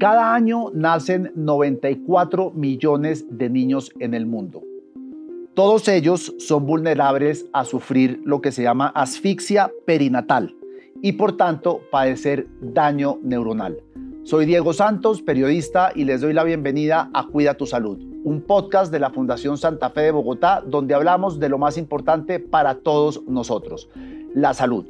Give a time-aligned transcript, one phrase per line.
[0.00, 4.62] Cada año nacen 94 millones de niños en el mundo.
[5.52, 10.56] Todos ellos son vulnerables a sufrir lo que se llama asfixia perinatal
[11.02, 13.76] y por tanto padecer daño neuronal.
[14.22, 18.90] Soy Diego Santos, periodista, y les doy la bienvenida a Cuida tu Salud, un podcast
[18.90, 23.22] de la Fundación Santa Fe de Bogotá donde hablamos de lo más importante para todos
[23.26, 23.90] nosotros,
[24.34, 24.86] la salud.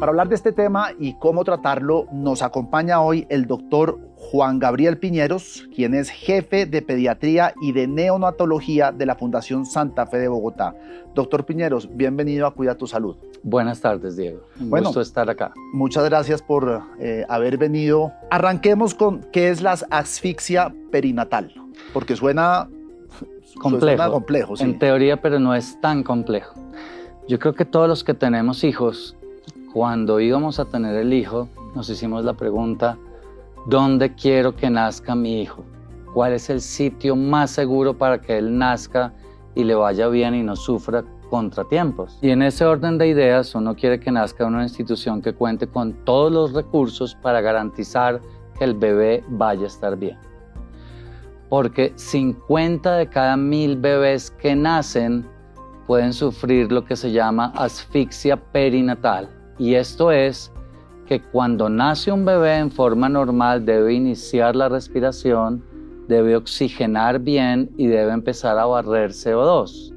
[0.00, 4.96] Para hablar de este tema y cómo tratarlo, nos acompaña hoy el doctor Juan Gabriel
[4.96, 10.28] Piñeros, quien es jefe de pediatría y de neonatología de la Fundación Santa Fe de
[10.28, 10.74] Bogotá.
[11.14, 13.18] Doctor Piñeros, bienvenido a Cuida tu Salud.
[13.42, 14.40] Buenas tardes, Diego.
[14.58, 15.52] Un bueno, gusto estar acá.
[15.74, 18.10] Muchas gracias por eh, haber venido.
[18.30, 21.52] Arranquemos con qué es la asfixia perinatal,
[21.92, 22.70] porque suena
[23.60, 24.10] complejo.
[24.10, 26.54] complejo En teoría, pero no es tan complejo.
[27.28, 29.14] Yo creo que todos los que tenemos hijos
[29.72, 32.98] cuando íbamos a tener el hijo, nos hicimos la pregunta,
[33.66, 35.64] ¿dónde quiero que nazca mi hijo?
[36.12, 39.12] ¿Cuál es el sitio más seguro para que él nazca
[39.54, 42.18] y le vaya bien y no sufra contratiempos?
[42.20, 45.68] Y en ese orden de ideas, uno quiere que nazca en una institución que cuente
[45.68, 48.20] con todos los recursos para garantizar
[48.58, 50.18] que el bebé vaya a estar bien.
[51.48, 55.28] Porque 50 de cada mil bebés que nacen
[55.86, 60.50] pueden sufrir lo que se llama asfixia perinatal y esto es
[61.06, 65.62] que cuando nace un bebé en forma normal debe iniciar la respiración,
[66.08, 69.94] debe oxigenar bien y debe empezar a barrer CO2.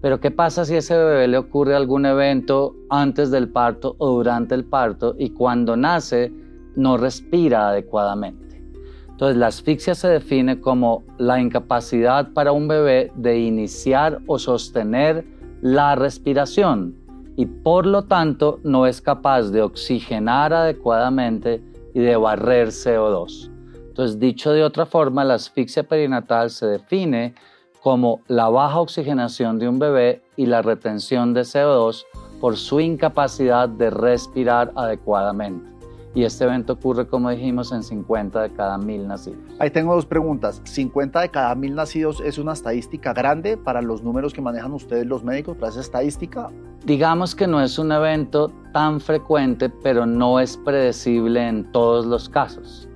[0.00, 4.08] Pero ¿qué pasa si a ese bebé le ocurre algún evento antes del parto o
[4.14, 6.32] durante el parto y cuando nace
[6.74, 8.64] no respira adecuadamente?
[9.10, 15.26] Entonces la asfixia se define como la incapacidad para un bebé de iniciar o sostener
[15.60, 17.01] la respiración
[17.36, 21.62] y por lo tanto no es capaz de oxigenar adecuadamente
[21.94, 23.50] y de barrer CO2.
[23.88, 27.34] Entonces, dicho de otra forma, la asfixia perinatal se define
[27.82, 32.04] como la baja oxigenación de un bebé y la retención de CO2
[32.40, 35.72] por su incapacidad de respirar adecuadamente
[36.14, 39.40] y este evento ocurre, como dijimos, en 50 de cada mil nacidos.
[39.58, 40.62] Ahí tengo dos preguntas.
[40.64, 45.06] ¿50 de cada mil nacidos es una estadística grande para los números que manejan ustedes
[45.06, 46.50] los médicos para esa estadística?
[46.84, 52.28] Digamos que no es un evento tan frecuente, pero no es predecible en todos los
[52.28, 52.88] casos.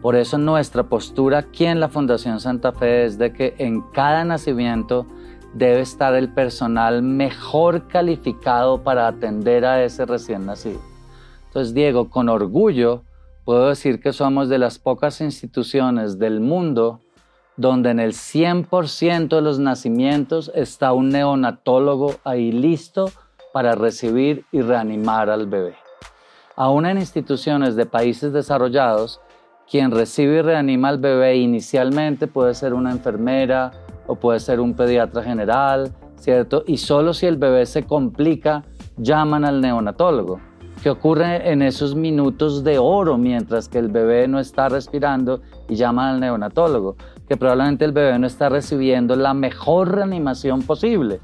[0.00, 4.24] Por eso nuestra postura aquí en la Fundación Santa Fe es de que en cada
[4.24, 5.06] nacimiento
[5.54, 10.91] debe estar el personal mejor calificado para atender a ese recién nacido.
[11.52, 13.02] Entonces, Diego, con orgullo
[13.44, 17.00] puedo decir que somos de las pocas instituciones del mundo
[17.58, 23.10] donde en el 100% de los nacimientos está un neonatólogo ahí listo
[23.52, 25.74] para recibir y reanimar al bebé.
[26.56, 29.20] Aún en instituciones de países desarrollados,
[29.70, 33.72] quien recibe y reanima al bebé inicialmente puede ser una enfermera
[34.06, 36.64] o puede ser un pediatra general, ¿cierto?
[36.66, 38.64] Y solo si el bebé se complica,
[38.96, 40.40] llaman al neonatólogo
[40.82, 45.76] que ocurre en esos minutos de oro mientras que el bebé no está respirando y
[45.76, 46.96] llama al neonatólogo,
[47.28, 51.20] que probablemente el bebé no está recibiendo la mejor reanimación posible.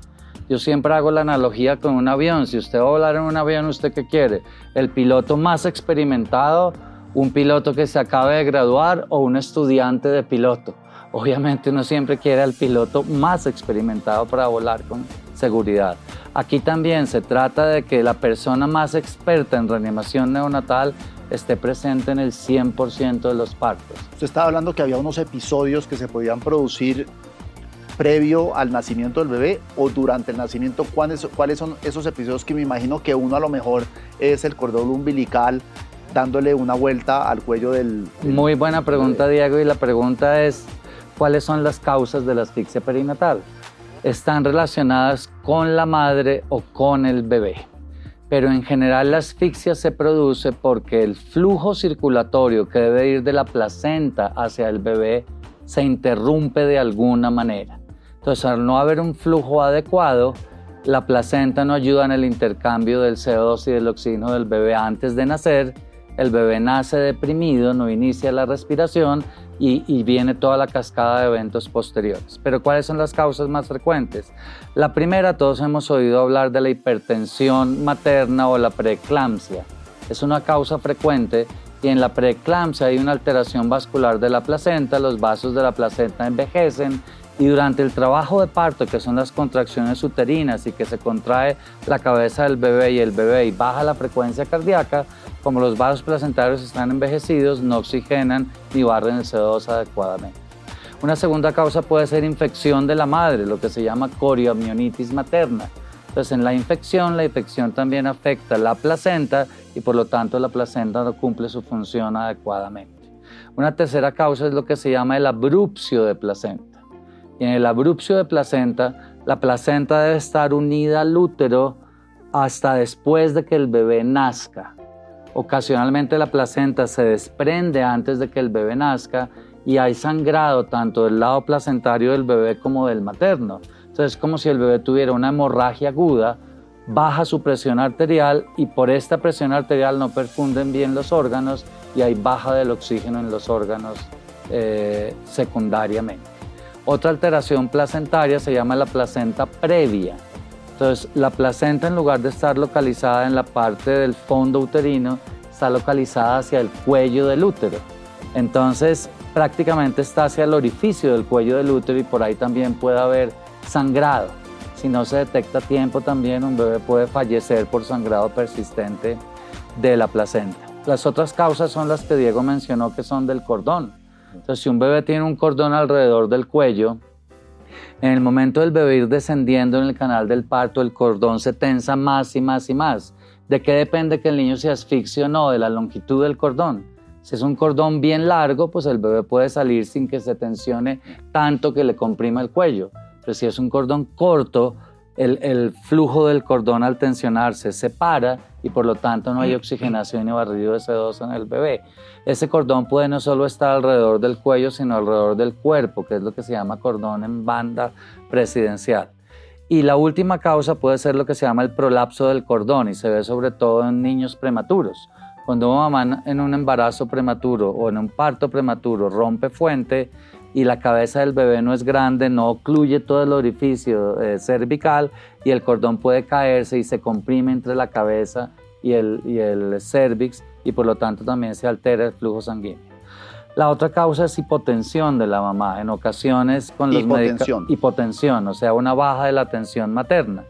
[0.48, 2.46] Yo siempre hago la analogía con un avión.
[2.46, 4.42] Si usted va a volar en un avión, ¿usted qué quiere?
[4.74, 6.72] ¿El piloto más experimentado?
[7.12, 10.74] ¿Un piloto que se acabe de graduar o un estudiante de piloto?
[11.10, 15.04] Obviamente uno siempre quiere al piloto más experimentado para volar con
[15.38, 15.96] seguridad.
[16.34, 20.94] Aquí también se trata de que la persona más experta en reanimación neonatal
[21.30, 23.98] esté presente en el 100% de los partos.
[24.12, 27.06] Usted estaba hablando que había unos episodios que se podían producir
[27.96, 30.84] previo al nacimiento del bebé o durante el nacimiento.
[30.84, 33.84] ¿Cuáles, cuáles son esos episodios que me imagino que uno a lo mejor
[34.20, 35.60] es el cordón umbilical
[36.14, 38.08] dándole una vuelta al cuello del...
[38.22, 40.64] Muy buena pregunta, Diego, y la pregunta es,
[41.18, 43.42] ¿cuáles son las causas de la asfixia perinatal?
[44.02, 47.56] Están relacionadas con la madre o con el bebé.
[48.28, 53.32] Pero en general la asfixia se produce porque el flujo circulatorio que debe ir de
[53.32, 55.24] la placenta hacia el bebé
[55.64, 57.80] se interrumpe de alguna manera.
[58.16, 60.34] Entonces, al no haber un flujo adecuado,
[60.84, 65.16] la placenta no ayuda en el intercambio del CO2 y del oxígeno del bebé antes
[65.16, 65.74] de nacer.
[66.16, 69.22] El bebé nace deprimido, no inicia la respiración
[69.58, 72.40] y, viene toda la cascada de eventos posteriores.
[72.42, 74.32] Pero ¿cuáles son las causas más frecuentes?
[74.74, 79.64] La primera, todos hemos oído hablar de la hipertensión materna o la preeclampsia.
[80.08, 81.46] Es una causa frecuente
[81.82, 85.72] y en la preeclampsia hay una alteración vascular de la placenta, los vasos de la
[85.72, 87.02] placenta envejecen
[87.38, 91.56] y durante el trabajo de parto, que son las contracciones uterinas y que se contrae
[91.86, 95.04] la cabeza del bebé y el bebé y baja la frecuencia cardíaca,
[95.48, 100.38] como los vasos placentarios están envejecidos, no oxigenan ni barren el CO2 adecuadamente.
[101.02, 105.70] Una segunda causa puede ser infección de la madre, lo que se llama corioamionitis materna.
[106.08, 110.50] Entonces, en la infección, la infección también afecta la placenta y por lo tanto la
[110.50, 113.10] placenta no cumple su función adecuadamente.
[113.56, 116.82] Una tercera causa es lo que se llama el abrupcio de placenta.
[117.40, 121.78] Y en el abrupcio de placenta, la placenta debe estar unida al útero
[122.34, 124.74] hasta después de que el bebé nazca.
[125.34, 129.28] Ocasionalmente la placenta se desprende antes de que el bebé nazca
[129.64, 133.60] y hay sangrado tanto del lado placentario del bebé como del materno.
[133.82, 136.38] Entonces es como si el bebé tuviera una hemorragia aguda,
[136.86, 141.64] baja su presión arterial y por esta presión arterial no perfunden bien los órganos
[141.94, 143.98] y hay baja del oxígeno en los órganos
[144.50, 146.30] eh, secundariamente.
[146.86, 150.16] Otra alteración placentaria se llama la placenta previa.
[150.78, 155.18] Entonces, la placenta en lugar de estar localizada en la parte del fondo uterino,
[155.50, 157.78] está localizada hacia el cuello del útero.
[158.36, 163.00] Entonces, prácticamente está hacia el orificio del cuello del útero y por ahí también puede
[163.00, 163.32] haber
[163.66, 164.28] sangrado.
[164.76, 169.18] Si no se detecta a tiempo también, un bebé puede fallecer por sangrado persistente
[169.82, 170.60] de la placenta.
[170.86, 173.94] Las otras causas son las que Diego mencionó que son del cordón.
[174.32, 176.98] Entonces, si un bebé tiene un cordón alrededor del cuello,
[178.00, 181.52] en el momento del bebé ir descendiendo en el canal del parto, el cordón se
[181.52, 183.14] tensa más y más y más.
[183.48, 185.50] ¿De qué depende que el niño se asfixie o no?
[185.50, 186.86] De la longitud del cordón.
[187.22, 191.00] Si es un cordón bien largo, pues el bebé puede salir sin que se tensione
[191.32, 192.90] tanto que le comprima el cuello.
[193.20, 194.76] Pero si es un cordón corto,
[195.18, 200.28] el, flujo del cordón al tensionarse se para y por lo tanto no hay oxigenación
[200.28, 201.82] y barrido de CO2 en el bebé.
[202.24, 206.22] Ese cordón puede no solo estar alrededor del cuello, sino alrededor del cuerpo, que es
[206.22, 207.92] lo que se llama cordón en banda
[208.30, 209.10] presidencial.
[209.68, 212.94] Y la última causa puede ser lo que se llama el prolapso del cordón y
[212.94, 215.08] se ve sobre todo en niños prematuros.
[215.44, 220.10] Cuando una mamá en un embarazo prematuro o en un parto prematuro rompe fuente,
[220.54, 225.10] y la cabeza del bebé no es grande, no ocluye todo el orificio eh, cervical
[225.44, 228.50] y el cordón puede caerse y se comprime entre la cabeza
[228.82, 232.88] y el, y el cervix y por lo tanto también se altera el flujo sanguíneo.
[233.56, 237.66] La otra causa es hipotensión de la mamá, en ocasiones con los hipotensión.
[237.68, 240.44] hipotensión, o sea, una baja de la tensión materna.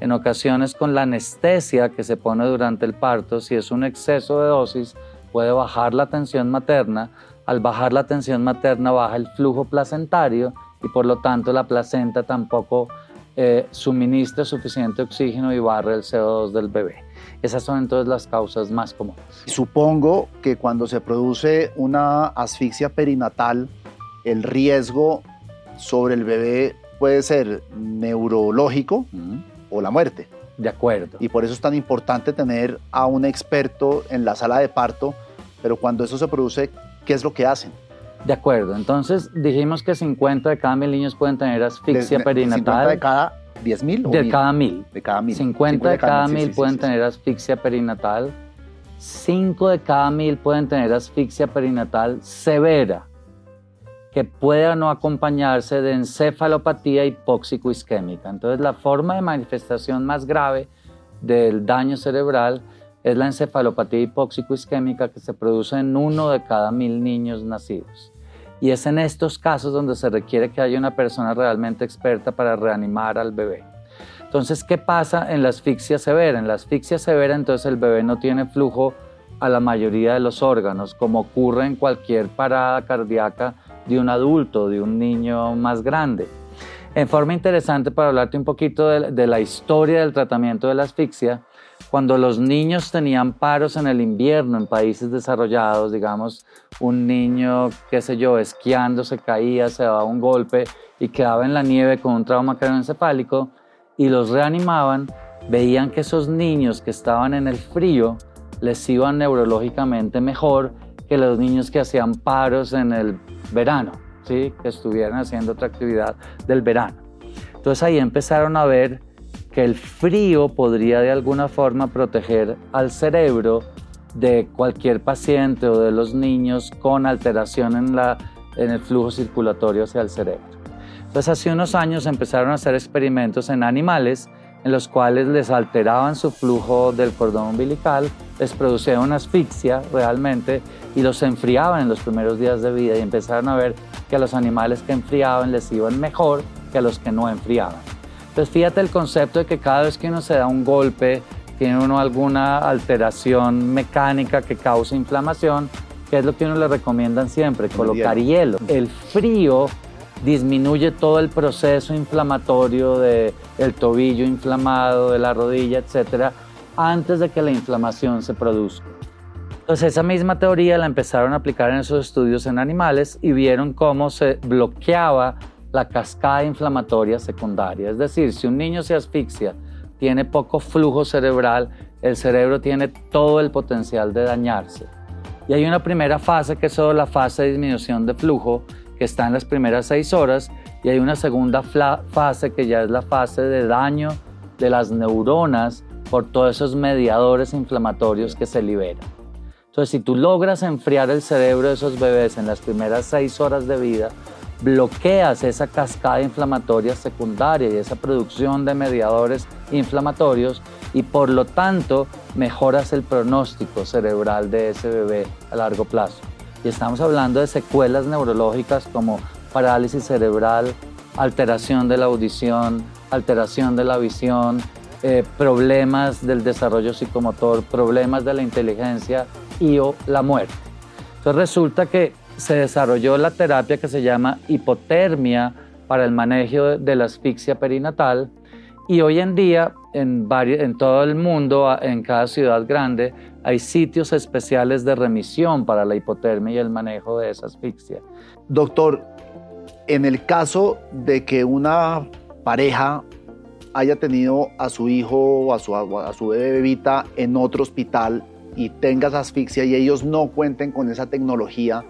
[0.00, 4.40] En ocasiones con la anestesia que se pone durante el parto, si es un exceso
[4.40, 4.96] de dosis,
[5.30, 7.10] puede bajar la tensión materna,
[7.46, 12.22] al bajar la tensión materna baja el flujo placentario y por lo tanto la placenta
[12.22, 12.88] tampoco
[13.36, 17.04] eh, suministra suficiente oxígeno y barre el CO2 del bebé.
[17.42, 19.24] Esas son entonces las causas más comunes.
[19.46, 23.68] Supongo que cuando se produce una asfixia perinatal,
[24.24, 25.22] el riesgo
[25.76, 29.06] sobre el bebé puede ser neurológico
[29.70, 30.28] o la muerte.
[30.56, 31.18] De acuerdo.
[31.18, 35.12] Y por eso es tan importante tener a un experto en la sala de parto,
[35.60, 36.70] pero cuando eso se produce,
[37.04, 37.72] ¿qué es lo que hacen?
[38.24, 42.86] De acuerdo, entonces dijimos que 50 de cada mil niños pueden tener asfixia perinatal.
[42.86, 44.02] ¿50 de cada 10 mil?
[44.10, 44.86] De cada mil.
[44.92, 45.34] De cada mil.
[45.34, 48.32] 50 de cada mil pueden tener asfixia perinatal.
[48.98, 53.06] 5 de cada mil pueden tener asfixia perinatal severa,
[54.12, 58.30] que puede no acompañarse de encefalopatía hipóxico-isquémica.
[58.30, 60.68] Entonces, la forma de manifestación más grave
[61.20, 62.62] del daño cerebral
[63.04, 68.12] es la encefalopatía hipóxico-isquémica que se produce en uno de cada mil niños nacidos.
[68.60, 72.56] Y es en estos casos donde se requiere que haya una persona realmente experta para
[72.56, 73.62] reanimar al bebé.
[74.22, 76.38] Entonces, ¿qué pasa en la asfixia severa?
[76.38, 78.94] En la asfixia severa, entonces el bebé no tiene flujo
[79.38, 83.54] a la mayoría de los órganos, como ocurre en cualquier parada cardíaca
[83.86, 86.26] de un adulto, de un niño más grande.
[86.94, 90.84] En forma interesante, para hablarte un poquito de, de la historia del tratamiento de la
[90.84, 91.42] asfixia,
[91.94, 96.44] cuando los niños tenían paros en el invierno en países desarrollados, digamos,
[96.80, 100.64] un niño, qué sé yo, esquiando, se caía, se daba un golpe
[100.98, 103.50] y quedaba en la nieve con un trauma craneoencefálico
[103.96, 105.06] y los reanimaban,
[105.48, 108.18] veían que esos niños que estaban en el frío
[108.60, 110.72] les iban neurológicamente mejor
[111.08, 113.20] que los niños que hacían paros en el
[113.52, 113.92] verano,
[114.24, 114.52] ¿sí?
[114.62, 116.16] que estuvieran haciendo otra actividad
[116.48, 116.96] del verano.
[117.54, 119.00] Entonces ahí empezaron a ver
[119.54, 123.62] que el frío podría de alguna forma proteger al cerebro
[124.14, 130.10] de cualquier paciente o de los niños con alteración en, el flujo circulatorio hacia el
[130.10, 130.42] cerebro.
[130.98, 134.28] Entonces hace unos años empezaron a hacer experimentos en animales
[134.64, 138.08] en los cuales les alteraban su flujo del cordón umbilical,
[138.40, 140.62] les producían una asfixia realmente
[140.96, 143.76] y los enfriaban en los primeros días de vida y empezaron a ver
[144.08, 146.42] que a los animales que enfriaban les iban mejor
[146.72, 147.93] que a los que no enfriaban.
[148.34, 151.22] Entonces fíjate el concepto de que cada vez que uno se da un golpe
[151.56, 155.70] tiene uno alguna alteración mecánica que causa inflamación,
[156.10, 157.68] ¿qué es lo que uno le recomiendan siempre?
[157.68, 158.58] Colocar hielo.
[158.66, 159.66] El frío
[160.24, 166.32] disminuye todo el proceso inflamatorio del el tobillo inflamado, de la rodilla, etcétera,
[166.76, 168.84] antes de que la inflamación se produzca.
[169.60, 173.74] Entonces esa misma teoría la empezaron a aplicar en esos estudios en animales y vieron
[173.74, 175.36] cómo se bloqueaba
[175.74, 177.90] la cascada inflamatoria secundaria.
[177.90, 179.56] Es decir, si un niño se asfixia,
[179.98, 181.68] tiene poco flujo cerebral,
[182.00, 184.86] el cerebro tiene todo el potencial de dañarse.
[185.48, 188.62] Y hay una primera fase que es solo la fase de disminución de flujo,
[188.96, 190.48] que está en las primeras seis horas,
[190.84, 194.10] y hay una segunda fase que ya es la fase de daño
[194.58, 199.02] de las neuronas por todos esos mediadores inflamatorios que se liberan.
[199.66, 203.66] Entonces, si tú logras enfriar el cerebro de esos bebés en las primeras seis horas
[203.66, 204.10] de vida,
[204.64, 210.62] bloqueas esa cascada inflamatoria secundaria y esa producción de mediadores inflamatorios
[210.94, 216.20] y por lo tanto mejoras el pronóstico cerebral de ese bebé a largo plazo.
[216.64, 219.20] Y estamos hablando de secuelas neurológicas como
[219.52, 220.72] parálisis cerebral,
[221.18, 224.62] alteración de la audición, alteración de la visión,
[225.02, 229.26] eh, problemas del desarrollo psicomotor, problemas de la inteligencia
[229.60, 230.54] y o la muerte.
[231.18, 235.54] Entonces resulta que se desarrolló la terapia que se llama hipotermia
[235.86, 238.30] para el manejo de la asfixia perinatal
[238.88, 244.12] y hoy en día en, en todo el mundo, en cada ciudad grande, hay sitios
[244.12, 248.00] especiales de remisión para la hipotermia y el manejo de esa asfixia.
[248.48, 249.02] Doctor,
[249.86, 252.06] en el caso de que una
[252.42, 253.02] pareja
[253.74, 258.22] haya tenido a su hijo o a su, a bebita en otro hospital
[258.56, 261.84] y tenga asfixia y ellos no cuenten con esa tecnología,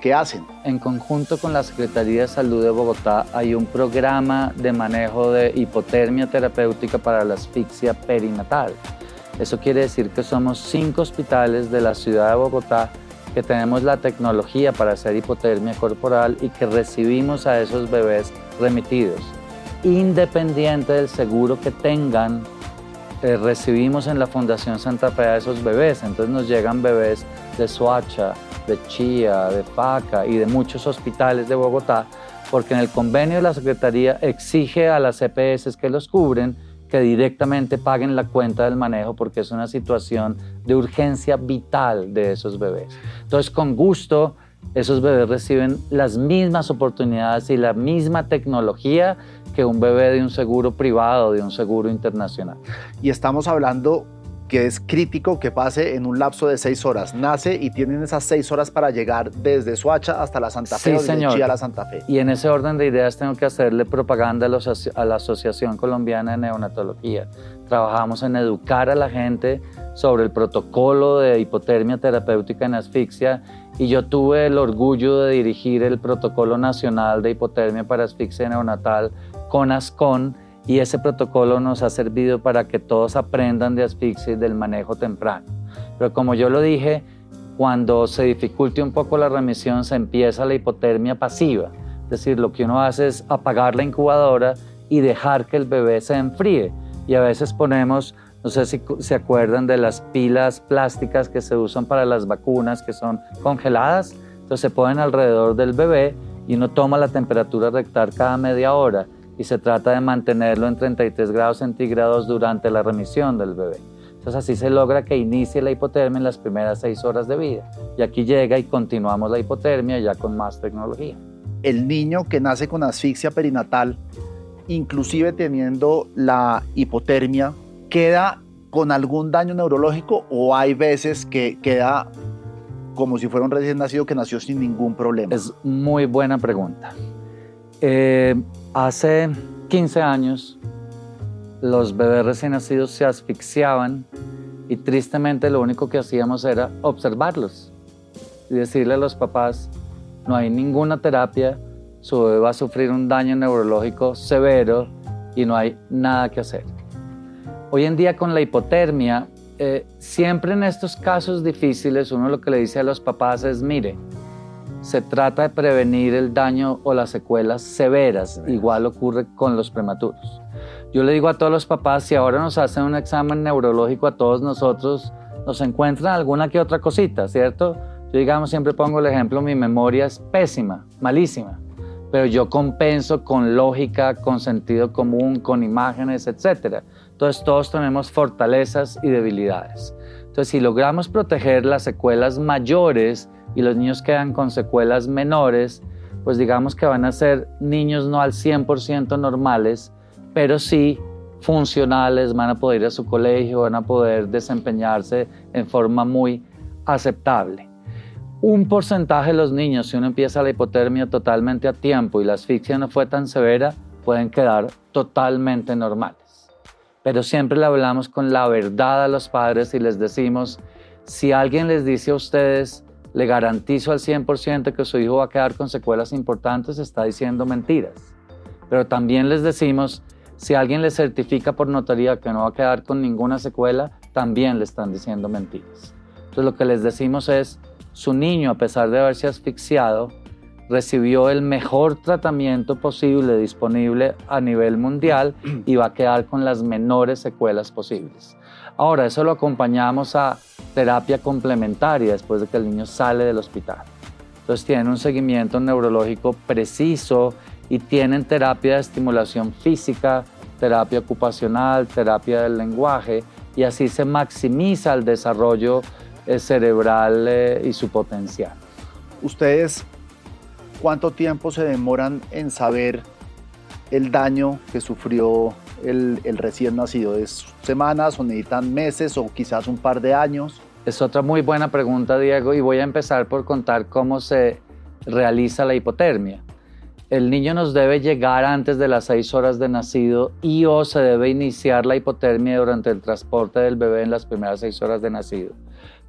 [0.00, 0.46] ¿Qué hacen?
[0.62, 5.52] En conjunto con la Secretaría de Salud de Bogotá hay un programa de manejo de
[5.56, 8.74] hipotermia terapéutica para la asfixia perinatal.
[9.40, 12.90] Eso quiere decir que somos cinco hospitales de la ciudad de Bogotá
[13.34, 19.20] que tenemos la tecnología para hacer hipotermia corporal y que recibimos a esos bebés remitidos.
[19.82, 22.44] Independiente del seguro que tengan,
[23.22, 26.04] eh, recibimos en la Fundación Santa Fe a esos bebés.
[26.04, 27.26] Entonces nos llegan bebés
[27.58, 28.32] de Soacha,
[28.66, 32.06] de Chía, de Paca y de muchos hospitales de Bogotá,
[32.50, 36.56] porque en el convenio la Secretaría exige a las EPS que los cubren
[36.88, 42.32] que directamente paguen la cuenta del manejo porque es una situación de urgencia vital de
[42.32, 42.88] esos bebés.
[43.22, 44.36] Entonces, con gusto,
[44.74, 49.16] esos bebés reciben las mismas oportunidades y la misma tecnología
[49.54, 52.58] que un bebé de un seguro privado, de un seguro internacional.
[53.02, 54.06] Y estamos hablando
[54.48, 57.14] que es crítico que pase en un lapso de seis horas.
[57.14, 61.02] Nace y tienen esas seis horas para llegar desde Suacha hasta la Santa Fe o
[61.02, 62.02] desde Chía a la Santa Fe.
[62.08, 66.38] Y en ese orden de ideas tengo que hacerle propaganda a, la Asociación Colombiana de
[66.38, 67.28] Neonatología.
[67.68, 69.60] Trabajamos en educar a la gente
[69.94, 73.42] sobre el protocolo de hipotermia terapéutica en asfixia
[73.78, 79.12] y yo tuve el orgullo de dirigir el protocolo nacional de hipotermia para asfixia neonatal
[79.48, 84.36] con ASCON y ese protocolo nos ha servido para que todos aprendan de asfixia y
[84.36, 85.46] del manejo temprano.
[85.98, 87.02] Pero como yo lo dije,
[87.56, 91.70] cuando se dificulte un poco la remisión se empieza la hipotermia pasiva,
[92.04, 94.54] es decir, lo que uno hace es apagar la incubadora
[94.90, 96.70] y dejar que el bebé se enfríe.
[97.06, 101.56] Y a veces ponemos, no sé si se acuerdan de las pilas plásticas que se
[101.56, 106.14] usan para las vacunas que son congeladas, entonces se ponen alrededor del bebé
[106.46, 109.06] y uno toma la temperatura rectal cada media hora
[109.38, 113.76] y se trata de mantenerlo en 33 grados centígrados durante la remisión del bebé.
[114.10, 117.70] Entonces así se logra que inicie la hipotermia en las primeras seis horas de vida.
[117.96, 121.16] Y aquí llega y continuamos la hipotermia ya con más tecnología.
[121.62, 123.96] El niño que nace con asfixia perinatal,
[124.66, 127.52] inclusive teniendo la hipotermia,
[127.88, 132.10] queda con algún daño neurológico o hay veces que queda
[132.98, 135.32] como si fuera un recién nacido que nació sin ningún problema?
[135.32, 136.90] Es muy buena pregunta.
[137.80, 138.34] Eh,
[138.80, 139.28] Hace
[139.70, 140.56] 15 años
[141.60, 144.04] los bebés recién nacidos se asfixiaban
[144.68, 147.72] y tristemente lo único que hacíamos era observarlos
[148.48, 149.68] y decirle a los papás,
[150.28, 151.58] no hay ninguna terapia,
[152.02, 154.86] su bebé va a sufrir un daño neurológico severo
[155.34, 156.62] y no hay nada que hacer.
[157.72, 159.26] Hoy en día con la hipotermia,
[159.58, 163.60] eh, siempre en estos casos difíciles uno lo que le dice a los papás es,
[163.60, 163.98] mire,
[164.80, 168.42] se trata de prevenir el daño o las secuelas severas.
[168.46, 170.40] Igual ocurre con los prematuros.
[170.92, 174.16] Yo le digo a todos los papás, si ahora nos hacen un examen neurológico a
[174.16, 175.12] todos nosotros,
[175.46, 177.76] nos encuentran alguna que otra cosita, ¿cierto?
[178.12, 181.60] Yo digamos, siempre pongo el ejemplo, mi memoria es pésima, malísima.
[182.10, 186.82] pero yo compenso con lógica, con sentido común, con imágenes, etc.
[187.10, 189.94] Entonces todos tenemos fortalezas y debilidades.
[190.38, 195.82] Entonces si logramos proteger las secuelas mayores y los niños quedan con secuelas menores,
[196.22, 199.92] pues digamos que van a ser niños no al 100% normales,
[200.34, 200.96] pero sí
[201.40, 206.44] funcionales, van a poder ir a su colegio, van a poder desempeñarse en forma muy
[206.86, 207.68] aceptable.
[208.40, 212.34] Un porcentaje de los niños, si uno empieza la hipotermia totalmente a tiempo y la
[212.34, 216.27] asfixia no fue tan severa, pueden quedar totalmente normales.
[217.08, 220.60] Pero siempre le hablamos con la verdad a los padres y les decimos,
[221.04, 222.84] si alguien les dice a ustedes,
[223.14, 227.46] le garantizo al 100% que su hijo va a quedar con secuelas importantes, está diciendo
[227.46, 227.94] mentiras.
[228.68, 230.02] Pero también les decimos,
[230.36, 234.58] si alguien le certifica por notaría que no va a quedar con ninguna secuela, también
[234.58, 235.94] le están diciendo mentiras.
[236.14, 237.58] Entonces lo que les decimos es,
[237.94, 240.08] su niño, a pesar de haberse asfixiado,
[240.68, 245.34] recibió el mejor tratamiento posible disponible a nivel mundial
[245.66, 248.36] y va a quedar con las menores secuelas posibles.
[248.76, 250.38] Ahora, eso lo acompañamos a
[250.74, 253.82] terapia complementaria después de que el niño sale del hospital.
[254.40, 257.34] Entonces tienen un seguimiento neurológico preciso
[257.68, 260.24] y tienen terapia de estimulación física,
[260.58, 263.24] terapia ocupacional, terapia del lenguaje
[263.56, 265.82] y así se maximiza el desarrollo
[266.26, 268.52] eh, cerebral eh, y su potencial.
[269.22, 269.84] ¿Ustedes
[270.80, 273.02] cuánto tiempo se demoran en saber
[273.90, 275.54] el daño que sufrió
[275.84, 277.16] el, recién nacido?
[277.16, 280.60] ¿Es semanas o necesitan meses o quizás un par de años?
[280.86, 284.60] Es otra muy buena pregunta, Diego, y voy a empezar por contar cómo se
[285.06, 286.42] realiza la hipotermia
[287.10, 291.00] el niño nos debe llegar antes de las seis horas de nacido y o se
[291.00, 295.08] debe iniciar la hipotermia durante el transporte del bebé en las primeras seis horas de
[295.08, 295.52] nacido.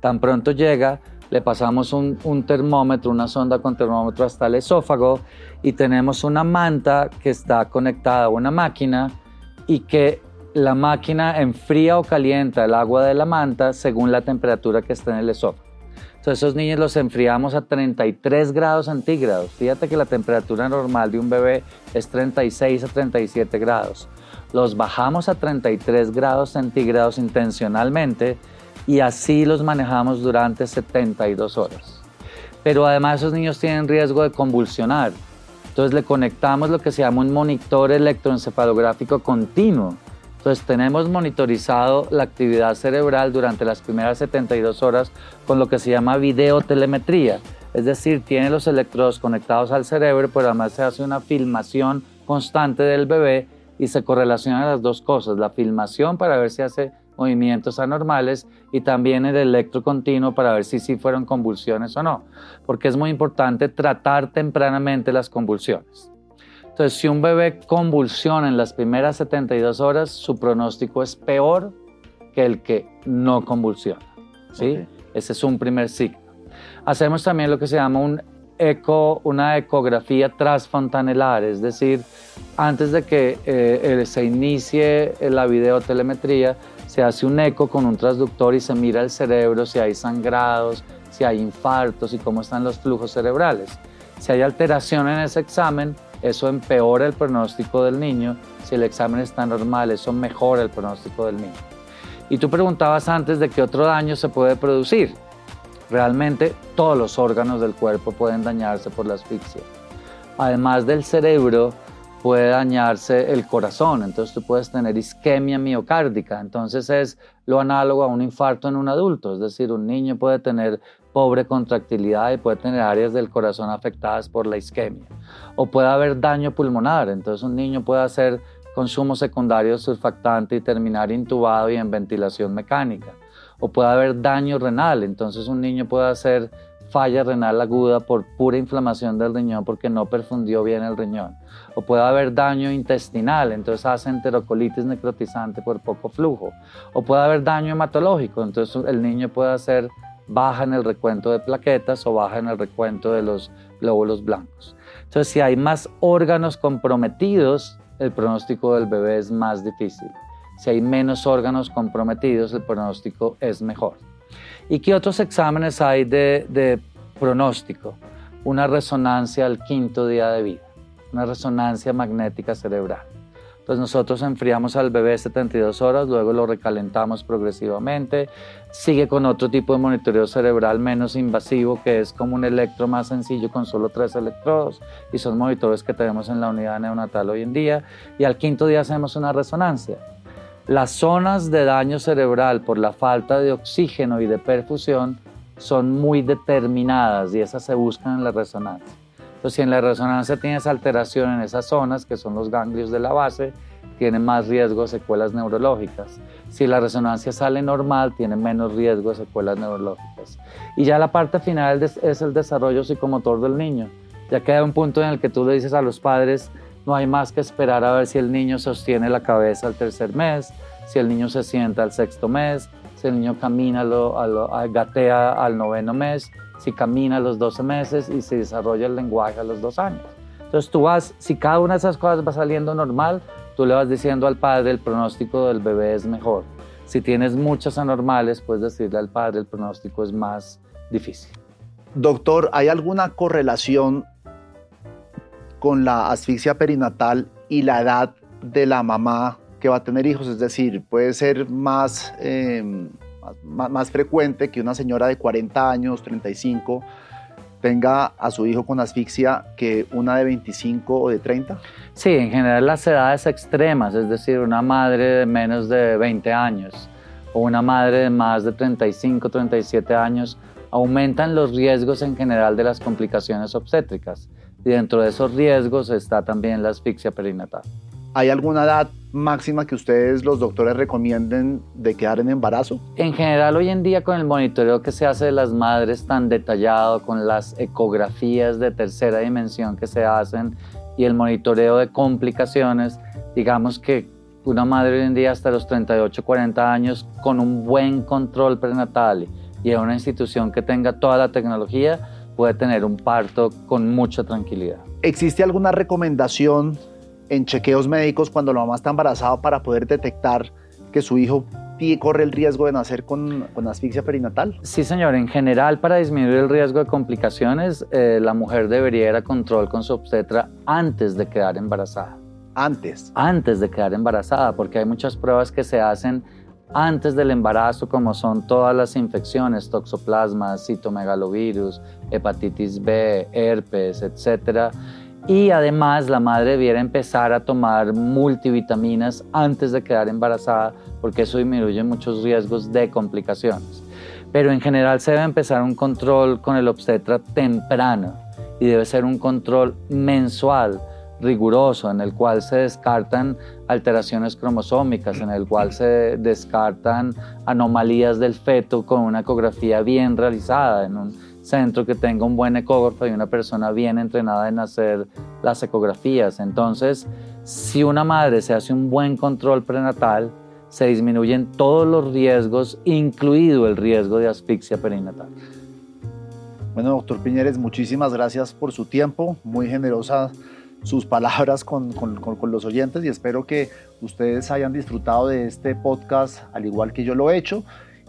[0.01, 0.99] Tan pronto llega,
[1.29, 5.19] le pasamos un, termómetro, una sonda con termómetro hasta el esófago
[5.61, 9.11] y tenemos una manta que está conectada a una máquina
[9.67, 10.21] y que
[10.53, 15.11] la máquina enfría o calienta el agua de la manta según la temperatura que está
[15.11, 15.69] en el esófago.
[16.17, 19.51] Entonces esos niños los enfriamos a 33 grados centígrados.
[19.51, 24.09] Fíjate que la temperatura normal de un bebé es 36 a 37 grados.
[24.51, 28.37] Los bajamos a 33 grados centígrados intencionalmente
[28.89, 32.01] y así los manejamos durante 72 horas.
[32.63, 35.13] Pero además esos niños tienen riesgo de convulsionar.
[35.69, 39.95] Entonces le conectamos lo que se llama un monitor electroencefalográfico continuo
[40.39, 45.11] entonces tenemos monitorizado la actividad cerebral durante las primeras 72 horas
[45.45, 47.39] con lo que se llama videotelemetría.
[47.73, 52.83] Es decir, tiene los electrodos conectados al cerebro, pero además se hace una filmación constante
[52.83, 53.47] del bebé
[53.77, 58.81] y se correlacionan las dos cosas, la filmación para ver si hace movimientos anormales y
[58.81, 62.23] también el electro continuo para ver si sí fueron convulsiones o no,
[62.65, 66.11] porque es muy importante tratar tempranamente las convulsiones.
[66.63, 71.73] Entonces, si un bebé convulsiona en las primeras 72 horas, su pronóstico es peor
[72.33, 73.99] que el que no convulsiona.
[74.53, 74.79] ¿sí?
[75.13, 76.19] Ese es un primer signo.
[76.85, 78.21] Hacemos también lo que se llama un
[78.59, 82.01] eco, una ecografía transfontanelar, es decir,
[82.57, 86.57] antes de que eh, se inicie la videotelemetría,
[86.89, 90.83] se hace un eco con un transductor y se mira el cerebro, si hay sangrados,
[91.11, 93.77] si hay infartos y cómo están los flujos cerebrales.
[94.17, 98.37] Si hay alteración en ese examen, eso empeora el pronóstico del niño.
[98.63, 101.53] Si el examen está normal, eso mejora el pronóstico del niño.
[102.27, 105.13] Y tú preguntabas antes de qué otro daño se puede producir.
[105.91, 109.61] Realmente todos los órganos del cuerpo pueden dañarse por la asfixia.
[110.39, 111.71] Además del cerebro,
[112.21, 118.07] puede dañarse el corazón, entonces tú puedes tener isquemia miocárdica, entonces es lo análogo a
[118.07, 120.79] un infarto en un adulto, es decir, un niño puede tener
[121.13, 125.05] pobre contractilidad y puede tener áreas del corazón afectadas por la isquemia.
[125.55, 128.41] O puede haber daño pulmonar, entonces un niño puede hacer
[128.75, 133.13] consumo secundario de surfactante y terminar intubado y en ventilación mecánica.
[133.59, 136.51] O puede haber daño renal, entonces un niño puede hacer
[136.89, 141.35] falla renal aguda por pura inflamación del riñón porque no perfundió bien el riñón.
[141.75, 146.51] O puede haber daño intestinal, entonces hace enterocolitis necrotizante por poco flujo.
[146.93, 149.89] O puede haber daño hematológico, entonces el niño puede hacer
[150.27, 154.75] baja en el recuento de plaquetas o baja en el recuento de los glóbulos blancos.
[155.03, 160.09] Entonces, si hay más órganos comprometidos, el pronóstico del bebé es más difícil.
[160.57, 164.08] Si hay menos órganos comprometidos, el pronóstico es mejor.
[164.69, 166.79] ¿Y qué otros exámenes hay de,
[167.19, 167.95] pronóstico?
[168.43, 170.61] Una resonancia al quinto día de vida,
[171.11, 173.01] una resonancia magnética cerebral.
[173.59, 178.27] Entonces nosotros enfriamos al bebé 72 horas, luego lo recalentamos progresivamente,
[178.71, 183.09] sigue con otro tipo de monitoreo cerebral menos invasivo que es como un electro más
[183.09, 184.81] sencillo con solo tres electrodos
[185.13, 187.83] y son monitores que tenemos en la unidad neonatal hoy en día
[188.17, 189.99] y al quinto día hacemos una resonancia.
[190.69, 195.17] Las zonas de daño cerebral por la falta de oxígeno y de perfusión
[195.57, 198.93] son muy determinadas y esas se buscan en la resonancia.
[199.37, 202.99] Entonces, si en la resonancia tienes alteración en esas zonas, que son los ganglios de
[202.99, 203.51] la base,
[203.97, 206.19] tiene más riesgo de secuelas neurológicas.
[206.49, 210.37] Si la resonancia sale normal, tiene menos riesgo de secuelas neurológicas.
[210.77, 213.89] Y ya la parte final es el desarrollo psicomotor del niño.
[214.29, 216.51] Ya queda un punto en el que tú le dices a los padres,
[216.89, 220.15] no hay más que esperar a ver si el niño sostiene la cabeza al tercer
[220.15, 220.51] mes,
[220.87, 225.55] si el niño se sienta al sexto mes, si el niño camina, lo, gatea al
[225.55, 229.61] noveno mes, si camina a los 12 meses y se desarrolla el lenguaje a los
[229.61, 230.01] dos años.
[230.41, 233.21] Entonces tú vas, si cada una de esas cosas va saliendo normal,
[233.55, 236.43] tú le vas diciendo al padre el pronóstico del bebé es mejor.
[236.85, 241.31] Si tienes muchas anormales, puedes decirle al padre el pronóstico es más difícil.
[241.93, 244.05] Doctor, ¿hay alguna correlación
[245.59, 250.27] con la asfixia perinatal y la edad de la mamá que va a tener hijos?
[250.27, 252.13] Es decir, puede ser más...
[252.19, 252.89] Eh,
[253.43, 256.83] más, frecuente que una señora de 40 años, 35,
[257.61, 261.59] tenga a su hijo con asfixia que una de 25 o de 30?
[261.93, 266.89] Sí, en general las edades extremas, es decir, una madre de menos de 20 años
[267.33, 270.37] o una madre de más de 35, 37 años,
[270.71, 274.29] aumentan los riesgos en general de las complicaciones obstétricas.
[274.65, 277.61] Y dentro de esos riesgos está también la asfixia perinatal.
[278.13, 282.79] ¿Hay alguna edad máxima que ustedes, los doctores, recomienden de quedar en embarazo?
[282.95, 286.27] En general, hoy en día, con el monitoreo que se hace de las madres tan
[286.27, 290.55] detallado, con las ecografías de tercera dimensión que se hacen
[290.97, 292.99] y el monitoreo de complicaciones,
[293.35, 294.09] digamos que
[294.43, 299.27] una madre hoy en día hasta los 38, 40 años, con un buen control prenatal
[299.63, 304.23] y en una institución que tenga toda la tecnología, puede tener un parto con mucha
[304.23, 304.77] tranquilidad.
[305.01, 306.77] ¿Existe alguna recomendación
[307.27, 310.49] en chequeos médicos cuando la mamá está embarazada para poder detectar
[310.93, 311.43] que su hijo
[311.99, 314.57] corre el riesgo de nacer con, asfixia perinatal?
[314.61, 315.15] Sí, señor.
[315.15, 319.67] En general, para disminuir el riesgo de complicaciones, eh, la mujer debería ir a control
[319.67, 322.15] con su obstetra antes de quedar embarazada.
[322.55, 323.11] Antes.
[323.15, 326.23] Antes de quedar embarazada, porque hay muchas pruebas que se hacen
[326.73, 334.71] antes del embarazo, como son todas las infecciones, toxoplasma, citomegalovirus, hepatitis B, herpes, etcétera
[335.27, 341.37] y además la madre debiera empezar a tomar multivitaminas antes de quedar embarazada porque eso
[341.37, 343.83] disminuye muchos riesgos de complicaciones.
[344.31, 348.13] Pero en general se debe empezar un control con el obstetra temprano
[348.59, 350.79] y debe ser un control mensual,
[351.21, 357.13] riguroso, en el cual se descartan alteraciones cromosómicas, en el cual se descartan
[357.45, 362.55] anomalías del feto con una ecografía bien realizada, en un centro que tenga un buen
[362.57, 365.07] ecógrafo y una persona bien entrenada en hacer
[365.41, 366.39] las ecografías.
[366.39, 367.07] Entonces,
[367.43, 370.31] si una madre se hace un buen control prenatal,
[370.69, 375.29] se disminuyen todos los riesgos, incluido el riesgo de asfixia perinatal.
[376.75, 380.31] Bueno, doctor Piñeres, muchísimas gracias por su tiempo, muy generosa
[380.83, 383.69] sus palabras con, con, con, los oyentes y espero que
[384.01, 387.63] ustedes hayan disfrutado de este podcast al igual que yo lo he hecho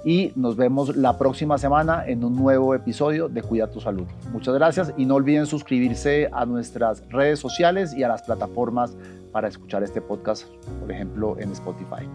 [0.05, 4.07] y nos vemos la próxima semana en un nuevo episodio de Cuida tu Salud.
[4.33, 8.97] Muchas gracias y no olviden suscribirse a nuestras redes sociales y a las plataformas
[9.33, 10.47] para escuchar este podcast,
[10.81, 12.09] por ejemplo en Spotify.